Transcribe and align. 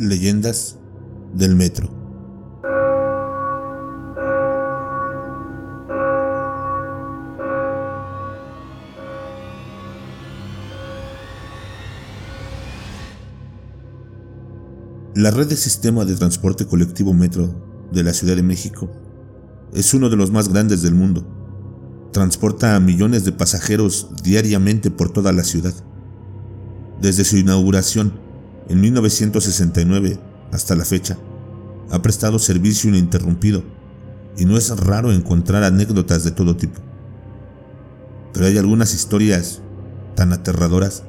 Leyendas 0.00 0.78
del 1.34 1.54
Metro. 1.56 1.90
La 15.14 15.30
red 15.30 15.48
de 15.48 15.56
sistema 15.56 16.06
de 16.06 16.16
transporte 16.16 16.64
colectivo 16.64 17.12
Metro 17.12 17.54
de 17.92 18.02
la 18.02 18.14
Ciudad 18.14 18.36
de 18.36 18.42
México 18.42 18.90
es 19.74 19.92
uno 19.92 20.08
de 20.08 20.16
los 20.16 20.30
más 20.30 20.48
grandes 20.48 20.80
del 20.80 20.94
mundo. 20.94 21.26
Transporta 22.14 22.74
a 22.74 22.80
millones 22.80 23.26
de 23.26 23.32
pasajeros 23.32 24.08
diariamente 24.22 24.90
por 24.90 25.12
toda 25.12 25.34
la 25.34 25.44
ciudad. 25.44 25.74
Desde 27.02 27.24
su 27.24 27.36
inauguración 27.36 28.19
en 28.70 28.80
1969 28.80 30.20
hasta 30.52 30.76
la 30.76 30.84
fecha, 30.84 31.18
ha 31.90 32.00
prestado 32.02 32.38
servicio 32.38 32.88
ininterrumpido 32.88 33.64
y 34.38 34.44
no 34.44 34.56
es 34.56 34.70
raro 34.78 35.12
encontrar 35.12 35.64
anécdotas 35.64 36.22
de 36.22 36.30
todo 36.30 36.56
tipo. 36.56 36.80
Pero 38.32 38.46
hay 38.46 38.58
algunas 38.58 38.94
historias 38.94 39.60
tan 40.14 40.32
aterradoras 40.32 41.02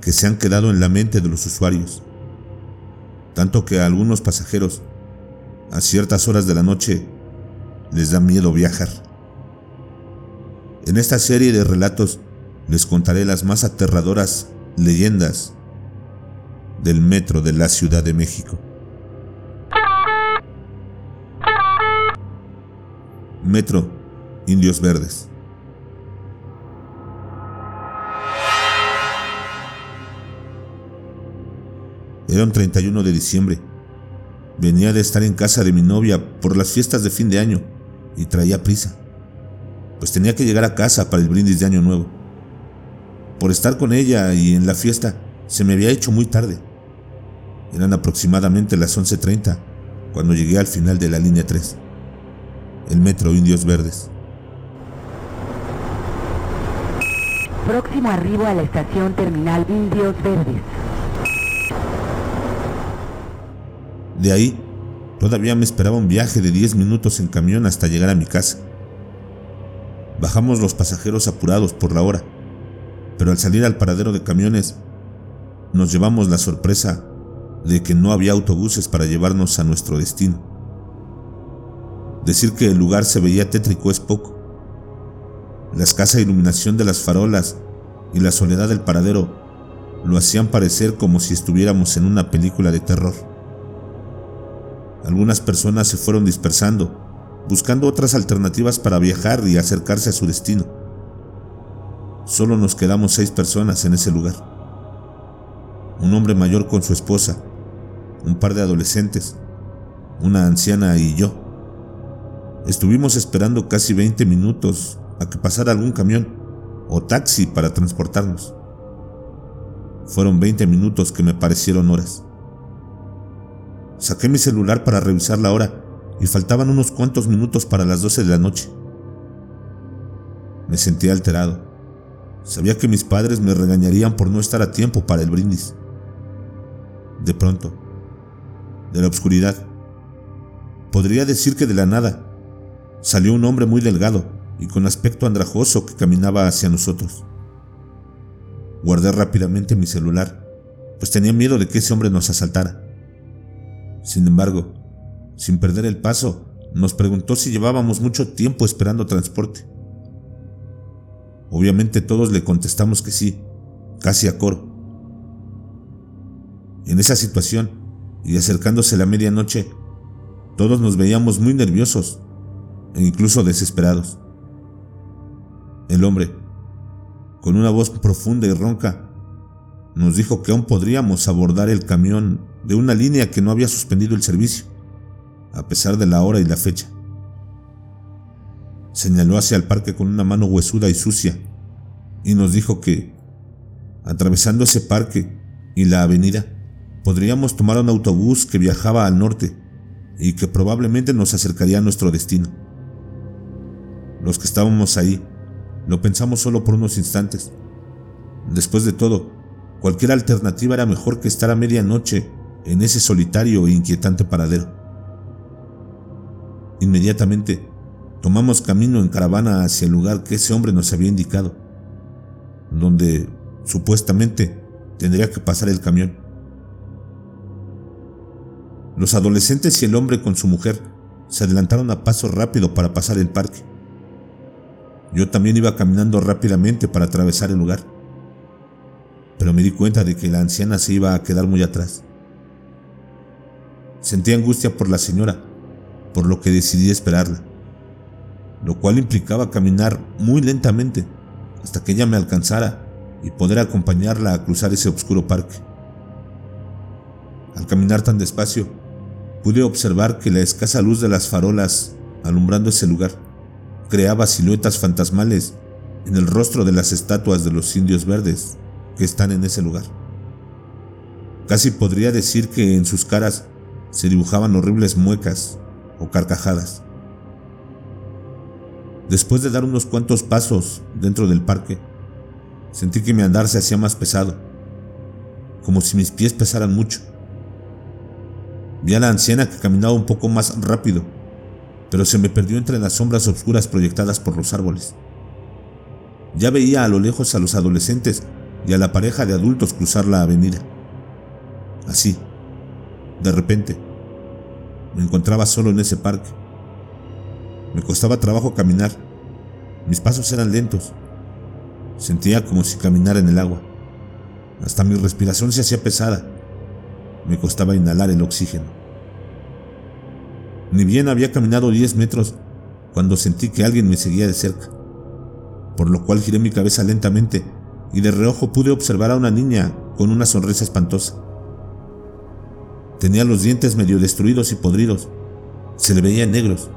que 0.00 0.12
se 0.12 0.28
han 0.28 0.36
quedado 0.36 0.70
en 0.70 0.78
la 0.78 0.88
mente 0.88 1.20
de 1.20 1.28
los 1.28 1.44
usuarios, 1.46 2.04
tanto 3.34 3.64
que 3.64 3.80
a 3.80 3.86
algunos 3.86 4.20
pasajeros 4.20 4.80
a 5.72 5.80
ciertas 5.80 6.28
horas 6.28 6.46
de 6.46 6.54
la 6.54 6.62
noche 6.62 7.04
les 7.92 8.12
da 8.12 8.20
miedo 8.20 8.52
viajar. 8.52 8.90
En 10.86 10.98
esta 10.98 11.18
serie 11.18 11.50
de 11.50 11.64
relatos 11.64 12.20
les 12.68 12.86
contaré 12.86 13.24
las 13.24 13.42
más 13.42 13.64
aterradoras 13.64 14.46
leyendas 14.76 15.55
del 16.82 17.00
metro 17.00 17.42
de 17.42 17.52
la 17.52 17.68
Ciudad 17.68 18.02
de 18.02 18.14
México. 18.14 18.58
Metro 23.44 23.88
Indios 24.46 24.80
Verdes. 24.80 25.28
Era 32.28 32.42
un 32.42 32.52
31 32.52 33.02
de 33.02 33.12
diciembre. 33.12 33.60
Venía 34.58 34.92
de 34.92 35.00
estar 35.00 35.22
en 35.22 35.34
casa 35.34 35.62
de 35.62 35.72
mi 35.72 35.82
novia 35.82 36.40
por 36.40 36.56
las 36.56 36.70
fiestas 36.70 37.02
de 37.02 37.10
fin 37.10 37.30
de 37.30 37.38
año 37.38 37.62
y 38.16 38.26
traía 38.26 38.62
prisa, 38.62 38.96
pues 39.98 40.12
tenía 40.12 40.34
que 40.34 40.44
llegar 40.44 40.64
a 40.64 40.74
casa 40.74 41.10
para 41.10 41.22
el 41.22 41.28
brindis 41.28 41.60
de 41.60 41.66
Año 41.66 41.82
Nuevo. 41.82 42.06
Por 43.38 43.50
estar 43.50 43.76
con 43.76 43.92
ella 43.92 44.32
y 44.34 44.54
en 44.54 44.66
la 44.66 44.74
fiesta, 44.74 45.16
se 45.46 45.62
me 45.62 45.74
había 45.74 45.90
hecho 45.90 46.10
muy 46.10 46.24
tarde. 46.24 46.58
Eran 47.76 47.92
aproximadamente 47.92 48.78
las 48.78 48.96
11.30 48.96 49.58
cuando 50.14 50.32
llegué 50.32 50.58
al 50.58 50.66
final 50.66 50.98
de 50.98 51.10
la 51.10 51.18
línea 51.18 51.46
3, 51.46 51.76
el 52.88 53.00
metro 53.00 53.34
Indios 53.34 53.66
Verdes. 53.66 54.08
Próximo 57.66 58.08
arribo 58.08 58.46
a 58.46 58.54
la 58.54 58.62
estación 58.62 59.12
terminal 59.12 59.66
Indios 59.68 60.14
Verdes. 60.24 60.62
De 64.22 64.32
ahí, 64.32 64.58
todavía 65.20 65.54
me 65.54 65.64
esperaba 65.64 65.98
un 65.98 66.08
viaje 66.08 66.40
de 66.40 66.50
10 66.50 66.76
minutos 66.76 67.20
en 67.20 67.26
camión 67.26 67.66
hasta 67.66 67.88
llegar 67.88 68.08
a 68.08 68.14
mi 68.14 68.24
casa. 68.24 68.56
Bajamos 70.18 70.60
los 70.60 70.72
pasajeros 70.72 71.28
apurados 71.28 71.74
por 71.74 71.92
la 71.92 72.00
hora, 72.00 72.22
pero 73.18 73.32
al 73.32 73.36
salir 73.36 73.66
al 73.66 73.76
paradero 73.76 74.12
de 74.12 74.22
camiones, 74.22 74.76
nos 75.74 75.92
llevamos 75.92 76.30
la 76.30 76.38
sorpresa 76.38 77.04
de 77.64 77.82
que 77.82 77.94
no 77.94 78.12
había 78.12 78.32
autobuses 78.32 78.88
para 78.88 79.06
llevarnos 79.06 79.58
a 79.58 79.64
nuestro 79.64 79.98
destino. 79.98 80.40
Decir 82.24 82.52
que 82.52 82.66
el 82.66 82.76
lugar 82.76 83.04
se 83.04 83.20
veía 83.20 83.50
tétrico 83.50 83.90
es 83.90 84.00
poco. 84.00 84.36
La 85.74 85.84
escasa 85.84 86.20
iluminación 86.20 86.76
de 86.76 86.84
las 86.84 87.00
farolas 87.00 87.56
y 88.12 88.20
la 88.20 88.30
soledad 88.30 88.68
del 88.68 88.80
paradero 88.80 89.46
lo 90.04 90.16
hacían 90.16 90.48
parecer 90.48 90.96
como 90.96 91.20
si 91.20 91.34
estuviéramos 91.34 91.96
en 91.96 92.04
una 92.04 92.30
película 92.30 92.70
de 92.70 92.80
terror. 92.80 93.14
Algunas 95.04 95.40
personas 95.40 95.86
se 95.86 95.96
fueron 95.96 96.24
dispersando, 96.24 97.44
buscando 97.48 97.86
otras 97.86 98.14
alternativas 98.14 98.78
para 98.78 98.98
viajar 98.98 99.46
y 99.46 99.56
acercarse 99.56 100.10
a 100.10 100.12
su 100.12 100.26
destino. 100.26 100.64
Solo 102.24 102.56
nos 102.56 102.74
quedamos 102.74 103.12
seis 103.12 103.30
personas 103.30 103.84
en 103.84 103.94
ese 103.94 104.10
lugar. 104.10 104.55
Un 106.00 106.12
hombre 106.14 106.34
mayor 106.34 106.68
con 106.68 106.82
su 106.82 106.92
esposa, 106.92 107.42
un 108.24 108.38
par 108.38 108.54
de 108.54 108.62
adolescentes, 108.62 109.36
una 110.20 110.46
anciana 110.46 110.96
y 110.98 111.14
yo. 111.14 111.34
Estuvimos 112.66 113.16
esperando 113.16 113.68
casi 113.68 113.94
20 113.94 114.26
minutos 114.26 114.98
a 115.20 115.30
que 115.30 115.38
pasara 115.38 115.72
algún 115.72 115.92
camión 115.92 116.28
o 116.88 117.02
taxi 117.02 117.46
para 117.46 117.72
transportarnos. 117.72 118.54
Fueron 120.06 120.38
20 120.38 120.66
minutos 120.66 121.12
que 121.12 121.22
me 121.22 121.34
parecieron 121.34 121.90
horas. 121.90 122.22
Saqué 123.98 124.28
mi 124.28 124.38
celular 124.38 124.84
para 124.84 125.00
revisar 125.00 125.38
la 125.38 125.52
hora 125.52 125.82
y 126.20 126.26
faltaban 126.26 126.70
unos 126.70 126.90
cuantos 126.90 127.28
minutos 127.28 127.66
para 127.66 127.84
las 127.84 128.02
12 128.02 128.24
de 128.24 128.30
la 128.30 128.38
noche. 128.38 128.70
Me 130.68 130.76
sentía 130.76 131.12
alterado. 131.12 131.64
Sabía 132.42 132.76
que 132.78 132.88
mis 132.88 133.04
padres 133.04 133.40
me 133.40 133.54
regañarían 133.54 134.16
por 134.16 134.28
no 134.28 134.38
estar 134.38 134.62
a 134.62 134.70
tiempo 134.70 135.06
para 135.06 135.22
el 135.22 135.30
brindis. 135.30 135.74
De 137.24 137.34
pronto, 137.34 137.72
de 138.92 139.00
la 139.00 139.08
oscuridad, 139.08 139.56
podría 140.92 141.24
decir 141.24 141.56
que 141.56 141.66
de 141.66 141.74
la 141.74 141.86
nada, 141.86 142.24
salió 143.00 143.34
un 143.34 143.44
hombre 143.44 143.66
muy 143.66 143.80
delgado 143.80 144.24
y 144.58 144.66
con 144.66 144.86
aspecto 144.86 145.26
andrajoso 145.26 145.86
que 145.86 145.94
caminaba 145.94 146.46
hacia 146.46 146.68
nosotros. 146.68 147.24
Guardé 148.82 149.12
rápidamente 149.12 149.76
mi 149.76 149.86
celular, 149.86 150.46
pues 150.98 151.10
tenía 151.10 151.32
miedo 151.32 151.58
de 151.58 151.68
que 151.68 151.78
ese 151.78 151.92
hombre 151.92 152.10
nos 152.10 152.30
asaltara. 152.30 152.82
Sin 154.02 154.26
embargo, 154.26 154.74
sin 155.36 155.58
perder 155.58 155.84
el 155.84 155.98
paso, 155.98 156.46
nos 156.74 156.94
preguntó 156.94 157.36
si 157.36 157.50
llevábamos 157.50 158.00
mucho 158.00 158.28
tiempo 158.28 158.64
esperando 158.64 159.06
transporte. 159.06 159.66
Obviamente 161.50 162.00
todos 162.00 162.32
le 162.32 162.44
contestamos 162.44 163.02
que 163.02 163.10
sí, 163.10 163.40
casi 164.00 164.28
a 164.28 164.38
coro. 164.38 164.65
En 166.86 167.00
esa 167.00 167.16
situación, 167.16 167.70
y 168.24 168.36
acercándose 168.36 168.96
la 168.96 169.06
medianoche, 169.06 169.68
todos 170.56 170.80
nos 170.80 170.96
veíamos 170.96 171.40
muy 171.40 171.52
nerviosos 171.52 172.20
e 172.94 173.04
incluso 173.04 173.44
desesperados. 173.44 174.18
El 175.88 176.04
hombre, 176.04 176.34
con 177.42 177.56
una 177.56 177.70
voz 177.70 177.90
profunda 177.90 178.46
y 178.46 178.52
ronca, 178.52 179.10
nos 179.94 180.16
dijo 180.16 180.42
que 180.42 180.52
aún 180.52 180.64
podríamos 180.64 181.26
abordar 181.28 181.68
el 181.68 181.84
camión 181.84 182.40
de 182.64 182.74
una 182.74 182.94
línea 182.94 183.30
que 183.30 183.42
no 183.42 183.50
había 183.50 183.68
suspendido 183.68 184.14
el 184.14 184.22
servicio, 184.22 184.66
a 185.52 185.68
pesar 185.68 185.96
de 185.96 186.06
la 186.06 186.22
hora 186.22 186.40
y 186.40 186.44
la 186.44 186.56
fecha. 186.56 186.88
Señaló 188.92 189.36
hacia 189.38 189.56
el 189.56 189.64
parque 189.64 189.94
con 189.94 190.08
una 190.08 190.24
mano 190.24 190.46
huesuda 190.46 190.88
y 190.88 190.94
sucia 190.94 191.38
y 192.24 192.34
nos 192.34 192.52
dijo 192.52 192.80
que, 192.80 193.14
atravesando 194.04 194.64
ese 194.64 194.80
parque 194.80 195.38
y 195.74 195.84
la 195.84 196.02
avenida, 196.02 196.46
podríamos 197.06 197.56
tomar 197.56 197.78
un 197.78 197.88
autobús 197.88 198.44
que 198.44 198.58
viajaba 198.58 199.06
al 199.06 199.18
norte 199.18 199.56
y 200.18 200.34
que 200.34 200.46
probablemente 200.46 201.14
nos 201.14 201.32
acercaría 201.32 201.78
a 201.78 201.80
nuestro 201.80 202.10
destino. 202.10 202.50
Los 204.22 204.38
que 204.38 204.44
estábamos 204.44 204.98
ahí 204.98 205.24
lo 205.86 206.02
pensamos 206.02 206.40
solo 206.40 206.64
por 206.64 206.74
unos 206.74 206.98
instantes. 206.98 207.50
Después 208.52 208.84
de 208.84 208.92
todo, 208.92 209.36
Cualquier 209.80 210.10
alternativa 210.12 210.74
era 210.74 210.86
mejor 210.86 211.20
que 211.20 211.28
estar 211.28 211.50
a 211.50 211.56
medianoche 211.56 212.28
en 212.64 212.82
ese 212.82 212.98
solitario 212.98 213.66
e 213.66 213.72
inquietante 213.72 214.24
paradero. 214.24 214.68
Inmediatamente 216.80 217.68
tomamos 218.22 218.62
camino 218.62 219.00
en 219.00 219.08
caravana 219.08 219.62
hacia 219.62 219.86
el 219.86 219.92
lugar 219.92 220.24
que 220.24 220.36
ese 220.36 220.54
hombre 220.54 220.72
nos 220.72 220.92
había 220.92 221.08
indicado, 221.08 221.54
donde 222.70 223.28
supuestamente 223.64 224.60
tendría 224.98 225.30
que 225.30 225.40
pasar 225.40 225.68
el 225.68 225.80
camión. 225.80 226.25
Los 228.96 229.14
adolescentes 229.14 229.82
y 229.82 229.86
el 229.86 229.94
hombre 229.94 230.22
con 230.22 230.36
su 230.36 230.46
mujer 230.46 230.80
se 231.28 231.44
adelantaron 231.44 231.90
a 231.90 232.04
paso 232.04 232.28
rápido 232.28 232.74
para 232.74 232.94
pasar 232.94 233.18
el 233.18 233.28
parque. 233.28 233.60
Yo 235.12 235.28
también 235.30 235.56
iba 235.56 235.76
caminando 235.76 236.20
rápidamente 236.20 236.88
para 236.88 237.06
atravesar 237.06 237.50
el 237.50 237.56
lugar 237.56 237.96
pero 239.38 239.52
me 239.52 239.62
di 239.62 239.70
cuenta 239.70 240.04
de 240.04 240.16
que 240.16 240.28
la 240.28 240.40
anciana 240.40 240.78
se 240.78 240.94
iba 240.94 241.14
a 241.14 241.22
quedar 241.22 241.46
muy 241.46 241.62
atrás. 241.62 242.02
Sentí 244.00 244.32
angustia 244.32 244.76
por 244.76 244.88
la 244.88 244.98
señora, 244.98 245.42
por 246.14 246.26
lo 246.26 246.40
que 246.40 246.50
decidí 246.50 246.90
esperarla, 246.90 247.42
lo 248.64 248.78
cual 248.80 248.98
implicaba 248.98 249.50
caminar 249.50 249.98
muy 250.18 250.40
lentamente 250.40 251.04
hasta 251.62 251.82
que 251.82 251.92
ella 251.92 252.06
me 252.06 252.16
alcanzara 252.16 252.82
y 253.22 253.30
poder 253.30 253.58
acompañarla 253.58 254.32
a 254.32 254.44
cruzar 254.44 254.72
ese 254.72 254.88
oscuro 254.88 255.26
parque. 255.26 255.56
Al 257.56 257.66
caminar 257.66 258.02
tan 258.02 258.18
despacio, 258.18 258.68
pude 259.46 259.62
observar 259.62 260.18
que 260.18 260.32
la 260.32 260.40
escasa 260.40 260.82
luz 260.82 261.00
de 261.00 261.08
las 261.08 261.28
farolas 261.28 261.92
alumbrando 262.24 262.70
ese 262.70 262.84
lugar 262.88 263.12
creaba 263.88 264.26
siluetas 264.26 264.76
fantasmales 264.76 265.54
en 266.04 266.16
el 266.16 266.26
rostro 266.26 266.64
de 266.64 266.72
las 266.72 266.90
estatuas 266.90 267.44
de 267.44 267.52
los 267.52 267.76
indios 267.76 268.06
verdes 268.06 268.56
que 268.98 269.04
están 269.04 269.30
en 269.30 269.44
ese 269.44 269.62
lugar. 269.62 269.84
Casi 271.46 271.70
podría 271.70 272.10
decir 272.10 272.48
que 272.48 272.74
en 272.74 272.84
sus 272.84 273.04
caras 273.04 273.44
se 273.92 274.08
dibujaban 274.08 274.56
horribles 274.56 274.96
muecas 274.96 275.58
o 276.00 276.10
carcajadas. 276.10 276.82
Después 279.08 279.42
de 279.42 279.50
dar 279.50 279.62
unos 279.62 279.86
cuantos 279.86 280.24
pasos 280.24 280.82
dentro 281.00 281.28
del 281.28 281.40
parque, 281.40 281.78
sentí 282.72 283.00
que 283.00 283.14
mi 283.14 283.22
andar 283.22 283.46
se 283.46 283.58
hacía 283.58 283.76
más 283.76 283.94
pesado, 283.94 284.34
como 285.62 285.82
si 285.82 285.96
mis 285.96 286.10
pies 286.10 286.32
pesaran 286.32 286.74
mucho. 286.74 286.98
Vi 288.86 288.94
a 288.94 289.00
la 289.00 289.08
anciana 289.08 289.50
que 289.50 289.58
caminaba 289.58 289.92
un 289.92 290.06
poco 290.06 290.28
más 290.28 290.60
rápido, 290.60 291.02
pero 291.90 292.04
se 292.04 292.18
me 292.18 292.30
perdió 292.30 292.56
entre 292.56 292.78
las 292.78 292.92
sombras 292.92 293.26
oscuras 293.26 293.66
proyectadas 293.66 294.20
por 294.20 294.36
los 294.36 294.52
árboles. 294.52 294.94
Ya 296.36 296.50
veía 296.50 296.84
a 296.84 296.88
lo 296.88 297.00
lejos 297.00 297.34
a 297.34 297.40
los 297.40 297.56
adolescentes 297.56 298.22
y 298.64 298.74
a 298.74 298.78
la 298.78 298.92
pareja 298.92 299.26
de 299.26 299.32
adultos 299.32 299.74
cruzar 299.74 300.04
la 300.04 300.22
avenida. 300.22 300.60
Así, 301.88 302.16
de 303.24 303.32
repente, 303.32 303.76
me 304.94 305.02
encontraba 305.02 305.46
solo 305.46 305.70
en 305.70 305.80
ese 305.80 305.96
parque. 305.96 306.30
Me 307.74 307.82
costaba 307.82 308.20
trabajo 308.20 308.54
caminar. 308.54 308.92
Mis 309.88 310.00
pasos 310.00 310.30
eran 310.30 310.52
lentos. 310.52 310.92
Sentía 311.98 312.44
como 312.44 312.62
si 312.62 312.76
caminara 312.76 313.18
en 313.18 313.30
el 313.30 313.38
agua. 313.40 313.60
Hasta 314.64 314.84
mi 314.84 314.94
respiración 314.94 315.50
se 315.50 315.62
hacía 315.62 315.82
pesada. 315.82 316.35
Me 317.28 317.38
costaba 317.38 317.74
inhalar 317.74 318.10
el 318.10 318.22
oxígeno. 318.22 318.64
Ni 320.72 320.84
bien 320.84 321.08
había 321.08 321.32
caminado 321.32 321.70
10 321.70 321.96
metros 321.96 322.34
cuando 322.92 323.16
sentí 323.16 323.50
que 323.50 323.64
alguien 323.64 323.88
me 323.88 323.96
seguía 323.96 324.26
de 324.26 324.32
cerca, 324.32 324.68
por 325.76 325.90
lo 325.90 326.04
cual 326.04 326.20
giré 326.20 326.38
mi 326.38 326.50
cabeza 326.50 326.82
lentamente 326.82 327.44
y 327.92 328.00
de 328.00 328.10
reojo 328.10 328.52
pude 328.52 328.70
observar 328.70 329.10
a 329.10 329.16
una 329.16 329.30
niña 329.30 329.72
con 329.96 330.10
una 330.10 330.26
sonrisa 330.26 330.64
espantosa. 330.64 331.14
Tenía 332.98 333.24
los 333.24 333.42
dientes 333.42 333.76
medio 333.76 333.98
destruidos 333.98 334.52
y 334.52 334.56
podridos, 334.56 335.08
se 335.76 335.94
le 335.94 336.00
veían 336.00 336.30
negros. 336.30 336.70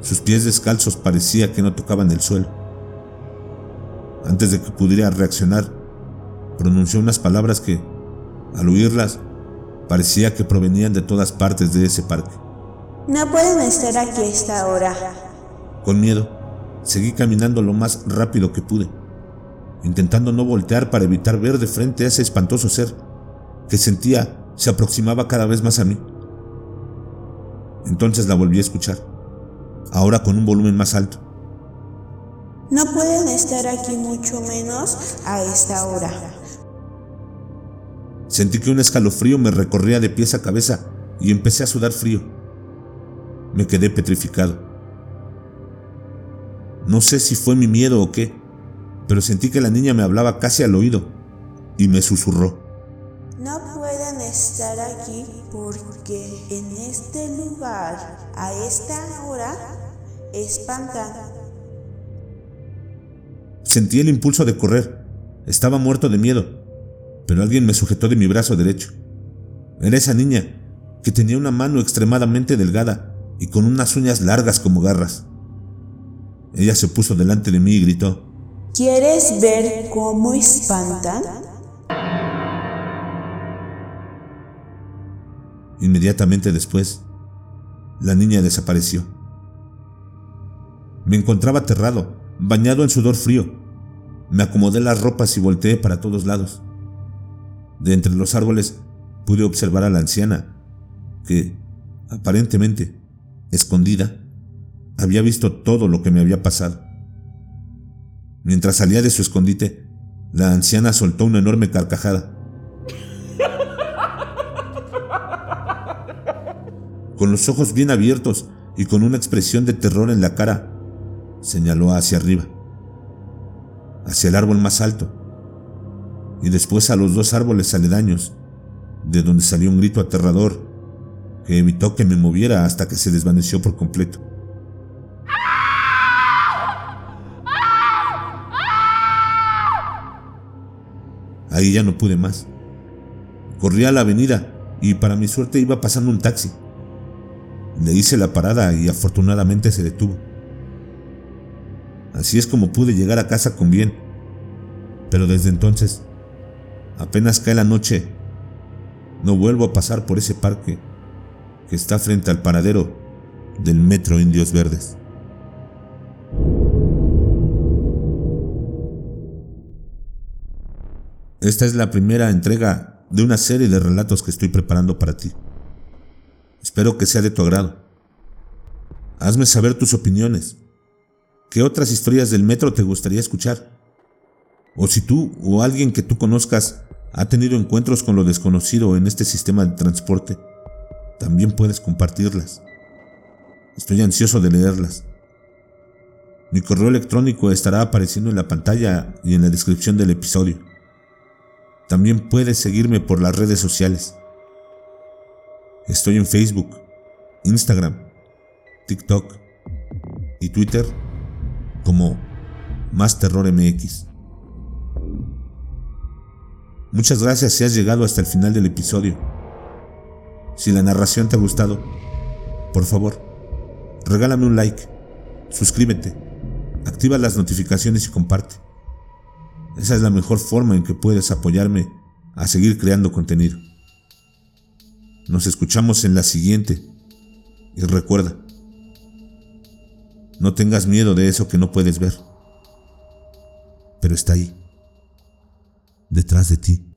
Sus 0.00 0.20
pies 0.20 0.44
descalzos 0.44 0.96
parecía 0.96 1.52
que 1.52 1.62
no 1.62 1.74
tocaban 1.74 2.10
el 2.10 2.20
suelo. 2.20 2.48
Antes 4.24 4.52
de 4.52 4.60
que 4.60 4.70
pudiera 4.70 5.10
reaccionar, 5.10 5.72
pronunció 6.58 7.00
unas 7.00 7.18
palabras 7.18 7.60
que, 7.60 7.80
al 8.56 8.68
oírlas, 8.68 9.18
parecía 9.88 10.34
que 10.34 10.44
provenían 10.44 10.92
de 10.92 11.02
todas 11.02 11.32
partes 11.32 11.72
de 11.72 11.84
ese 11.86 12.02
parque. 12.02 12.30
No 13.08 13.30
pueden 13.30 13.60
estar 13.60 13.96
aquí 13.98 14.20
a 14.20 14.24
esta 14.24 14.66
hora. 14.68 14.94
Con 15.84 16.00
miedo, 16.00 16.28
seguí 16.82 17.12
caminando 17.12 17.62
lo 17.62 17.72
más 17.72 18.04
rápido 18.06 18.52
que 18.52 18.62
pude, 18.62 18.88
intentando 19.82 20.32
no 20.32 20.44
voltear 20.44 20.90
para 20.90 21.04
evitar 21.04 21.38
ver 21.38 21.58
de 21.58 21.66
frente 21.66 22.04
a 22.04 22.08
ese 22.08 22.22
espantoso 22.22 22.68
ser 22.68 22.94
que 23.68 23.78
sentía 23.78 24.38
se 24.54 24.70
aproximaba 24.70 25.28
cada 25.28 25.46
vez 25.46 25.62
más 25.62 25.78
a 25.78 25.84
mí. 25.84 25.98
Entonces 27.86 28.28
la 28.28 28.34
volví 28.34 28.58
a 28.58 28.60
escuchar, 28.60 28.98
ahora 29.92 30.22
con 30.22 30.38
un 30.38 30.46
volumen 30.46 30.76
más 30.76 30.94
alto. 30.94 31.18
No 32.70 32.84
pueden 32.94 33.28
estar 33.28 33.66
aquí 33.66 33.96
mucho 33.96 34.40
menos 34.40 35.18
a 35.26 35.42
esta 35.42 35.86
hora. 35.86 36.10
Sentí 38.32 38.58
que 38.58 38.70
un 38.70 38.80
escalofrío 38.80 39.38
me 39.38 39.52
recorría 39.52 40.00
de 40.00 40.10
pies 40.10 40.34
a 40.34 40.42
cabeza 40.42 40.86
y 41.20 41.30
empecé 41.30 41.62
a 41.62 41.68
sudar 41.68 41.92
frío 41.92 42.42
me 43.54 43.66
quedé 43.66 43.90
petrificado. 43.90 44.58
No 46.86 47.00
sé 47.00 47.20
si 47.20 47.34
fue 47.34 47.54
mi 47.54 47.66
miedo 47.66 48.02
o 48.02 48.10
qué, 48.10 48.34
pero 49.06 49.20
sentí 49.20 49.50
que 49.50 49.60
la 49.60 49.70
niña 49.70 49.94
me 49.94 50.02
hablaba 50.02 50.38
casi 50.38 50.62
al 50.62 50.74
oído 50.74 51.08
y 51.78 51.88
me 51.88 52.02
susurró. 52.02 52.58
No 53.38 53.60
pueden 53.74 54.20
estar 54.20 54.78
aquí 54.80 55.24
porque 55.50 56.46
en 56.50 56.76
este 56.76 57.36
lugar, 57.36 58.32
a 58.36 58.52
esta 58.64 59.24
hora, 59.26 59.54
espantan. 60.32 61.12
Sentí 63.62 64.00
el 64.00 64.08
impulso 64.08 64.44
de 64.44 64.56
correr. 64.56 65.02
Estaba 65.46 65.78
muerto 65.78 66.08
de 66.08 66.18
miedo, 66.18 66.61
pero 67.26 67.42
alguien 67.42 67.66
me 67.66 67.74
sujetó 67.74 68.08
de 68.08 68.16
mi 68.16 68.26
brazo 68.26 68.56
derecho. 68.56 68.90
Era 69.80 69.96
esa 69.96 70.14
niña, 70.14 70.62
que 71.02 71.12
tenía 71.12 71.36
una 71.36 71.50
mano 71.50 71.80
extremadamente 71.80 72.56
delgada 72.56 73.14
y 73.38 73.48
con 73.48 73.64
unas 73.64 73.96
uñas 73.96 74.20
largas 74.20 74.60
como 74.60 74.80
garras. 74.80 75.26
Ella 76.54 76.74
se 76.74 76.88
puso 76.88 77.14
delante 77.14 77.50
de 77.50 77.60
mí 77.60 77.72
y 77.72 77.82
gritó, 77.82 78.32
¿Quieres 78.74 79.40
ver 79.40 79.90
cómo 79.90 80.32
espantan? 80.34 81.22
Inmediatamente 85.80 86.52
después, 86.52 87.02
la 88.00 88.14
niña 88.14 88.40
desapareció. 88.40 89.04
Me 91.04 91.16
encontraba 91.16 91.60
aterrado, 91.60 92.16
bañado 92.38 92.82
en 92.82 92.90
sudor 92.90 93.16
frío. 93.16 93.52
Me 94.30 94.44
acomodé 94.44 94.80
las 94.80 95.00
ropas 95.00 95.36
y 95.36 95.40
volteé 95.40 95.76
para 95.76 96.00
todos 96.00 96.24
lados. 96.24 96.62
De 97.82 97.92
entre 97.94 98.14
los 98.14 98.34
árboles 98.34 98.80
pude 99.26 99.42
observar 99.42 99.82
a 99.82 99.90
la 99.90 99.98
anciana, 99.98 100.54
que, 101.26 101.56
aparentemente, 102.10 102.94
escondida, 103.50 104.16
había 104.98 105.22
visto 105.22 105.52
todo 105.52 105.88
lo 105.88 106.02
que 106.02 106.10
me 106.10 106.20
había 106.20 106.42
pasado. 106.42 106.80
Mientras 108.44 108.76
salía 108.76 109.02
de 109.02 109.10
su 109.10 109.22
escondite, 109.22 109.86
la 110.32 110.52
anciana 110.52 110.92
soltó 110.92 111.24
una 111.24 111.38
enorme 111.38 111.70
carcajada. 111.70 112.38
Con 117.16 117.30
los 117.30 117.48
ojos 117.48 117.72
bien 117.72 117.90
abiertos 117.90 118.48
y 118.76 118.86
con 118.86 119.02
una 119.02 119.16
expresión 119.16 119.64
de 119.64 119.74
terror 119.74 120.10
en 120.10 120.20
la 120.20 120.34
cara, 120.34 120.72
señaló 121.40 121.92
hacia 121.92 122.18
arriba, 122.18 122.44
hacia 124.06 124.28
el 124.28 124.36
árbol 124.36 124.58
más 124.58 124.80
alto, 124.80 125.21
y 126.42 126.50
después 126.50 126.90
a 126.90 126.96
los 126.96 127.14
dos 127.14 127.34
árboles 127.34 127.72
aledaños, 127.74 128.32
de 129.04 129.22
donde 129.22 129.42
salió 129.42 129.70
un 129.70 129.78
grito 129.78 130.00
aterrador 130.00 130.60
que 131.46 131.58
evitó 131.58 131.94
que 131.94 132.04
me 132.04 132.16
moviera 132.16 132.64
hasta 132.64 132.88
que 132.88 132.96
se 132.96 133.10
desvaneció 133.10 133.62
por 133.62 133.76
completo. 133.76 134.20
Ahí 141.50 141.72
ya 141.72 141.82
no 141.82 141.98
pude 141.98 142.16
más. 142.16 142.46
Corrí 143.60 143.84
a 143.84 143.92
la 143.92 144.00
avenida 144.00 144.52
y 144.80 144.94
para 144.94 145.16
mi 145.16 145.28
suerte 145.28 145.60
iba 145.60 145.80
pasando 145.80 146.10
un 146.10 146.18
taxi. 146.18 146.50
Le 147.80 147.92
hice 147.92 148.16
la 148.16 148.32
parada 148.32 148.72
y 148.72 148.88
afortunadamente 148.88 149.70
se 149.70 149.82
detuvo. 149.82 150.16
Así 152.14 152.38
es 152.38 152.46
como 152.46 152.72
pude 152.72 152.94
llegar 152.94 153.18
a 153.18 153.28
casa 153.28 153.54
con 153.56 153.70
bien. 153.70 153.94
Pero 155.10 155.26
desde 155.26 155.50
entonces, 155.50 156.02
apenas 156.98 157.40
cae 157.40 157.54
la 157.54 157.64
noche, 157.64 158.08
no 159.22 159.36
vuelvo 159.36 159.66
a 159.66 159.72
pasar 159.72 160.06
por 160.06 160.18
ese 160.18 160.34
parque 160.34 160.78
que 161.68 161.76
está 161.76 161.98
frente 161.98 162.30
al 162.30 162.42
paradero 162.42 162.96
del 163.62 163.76
Metro 163.76 164.20
Indios 164.20 164.52
Verdes. 164.52 164.96
Esta 171.40 171.66
es 171.66 171.74
la 171.74 171.90
primera 171.90 172.30
entrega 172.30 173.04
de 173.10 173.22
una 173.24 173.36
serie 173.36 173.68
de 173.68 173.80
relatos 173.80 174.22
que 174.22 174.30
estoy 174.30 174.48
preparando 174.48 174.98
para 174.98 175.16
ti. 175.16 175.32
Espero 176.62 176.96
que 176.96 177.06
sea 177.06 177.20
de 177.20 177.30
tu 177.30 177.42
agrado. 177.42 177.76
Hazme 179.18 179.46
saber 179.46 179.74
tus 179.74 179.92
opiniones. 179.92 180.56
¿Qué 181.50 181.62
otras 181.62 181.90
historias 181.90 182.30
del 182.30 182.44
metro 182.44 182.72
te 182.72 182.82
gustaría 182.82 183.20
escuchar? 183.20 183.71
O 184.76 184.86
si 184.86 185.02
tú 185.02 185.32
o 185.42 185.62
alguien 185.62 185.92
que 185.92 186.02
tú 186.02 186.16
conozcas 186.16 186.82
ha 187.12 187.26
tenido 187.26 187.56
encuentros 187.56 188.02
con 188.02 188.16
lo 188.16 188.24
desconocido 188.24 188.96
en 188.96 189.06
este 189.06 189.24
sistema 189.24 189.64
de 189.66 189.76
transporte, 189.76 190.38
también 191.18 191.52
puedes 191.52 191.80
compartirlas. 191.80 192.62
Estoy 193.76 194.00
ansioso 194.00 194.40
de 194.40 194.50
leerlas. 194.50 195.04
Mi 196.50 196.60
correo 196.60 196.88
electrónico 196.88 197.50
estará 197.50 197.80
apareciendo 197.80 198.30
en 198.30 198.36
la 198.36 198.48
pantalla 198.48 199.14
y 199.24 199.34
en 199.34 199.42
la 199.42 199.50
descripción 199.50 199.96
del 199.96 200.10
episodio. 200.10 200.58
También 201.88 202.28
puedes 202.28 202.58
seguirme 202.58 203.00
por 203.00 203.20
las 203.20 203.36
redes 203.36 203.60
sociales. 203.60 204.14
Estoy 205.88 206.16
en 206.16 206.26
Facebook, 206.26 206.80
Instagram, 207.44 207.96
TikTok 208.86 209.34
y 210.40 210.50
Twitter 210.50 210.86
como 211.84 212.18
Más 212.92 213.18
Terror 213.18 213.50
MX. 213.50 214.11
Muchas 216.92 217.22
gracias 217.22 217.54
si 217.54 217.64
has 217.64 217.74
llegado 217.74 218.04
hasta 218.04 218.20
el 218.20 218.26
final 218.26 218.52
del 218.52 218.66
episodio 218.66 219.18
Si 220.56 220.72
la 220.72 220.82
narración 220.82 221.26
te 221.26 221.36
ha 221.36 221.38
gustado, 221.38 221.82
por 222.74 222.84
favor, 222.84 223.18
regálame 224.04 224.44
un 224.44 224.56
like, 224.56 224.86
suscríbete, 225.48 226.14
activa 226.84 227.16
las 227.16 227.38
notificaciones 227.38 228.06
y 228.06 228.10
comparte. 228.10 228.56
Esa 229.78 229.94
es 229.94 230.02
la 230.02 230.10
mejor 230.10 230.38
forma 230.38 230.76
en 230.76 230.84
que 230.84 230.92
puedes 230.92 231.30
apoyarme 231.30 231.88
a 232.34 232.46
seguir 232.46 232.78
creando 232.78 233.10
contenido. 233.10 233.58
Nos 235.28 235.46
escuchamos 235.46 236.04
en 236.04 236.14
la 236.14 236.22
siguiente 236.22 236.82
y 237.74 237.82
recuerda, 237.82 238.36
no 240.40 240.54
tengas 240.54 240.86
miedo 240.86 241.14
de 241.14 241.28
eso 241.28 241.48
que 241.48 241.56
no 241.56 241.72
puedes 241.72 241.98
ver, 241.98 242.12
pero 244.02 244.14
está 244.14 244.34
ahí, 244.34 244.54
de 246.12 246.56
ti. 246.56 246.91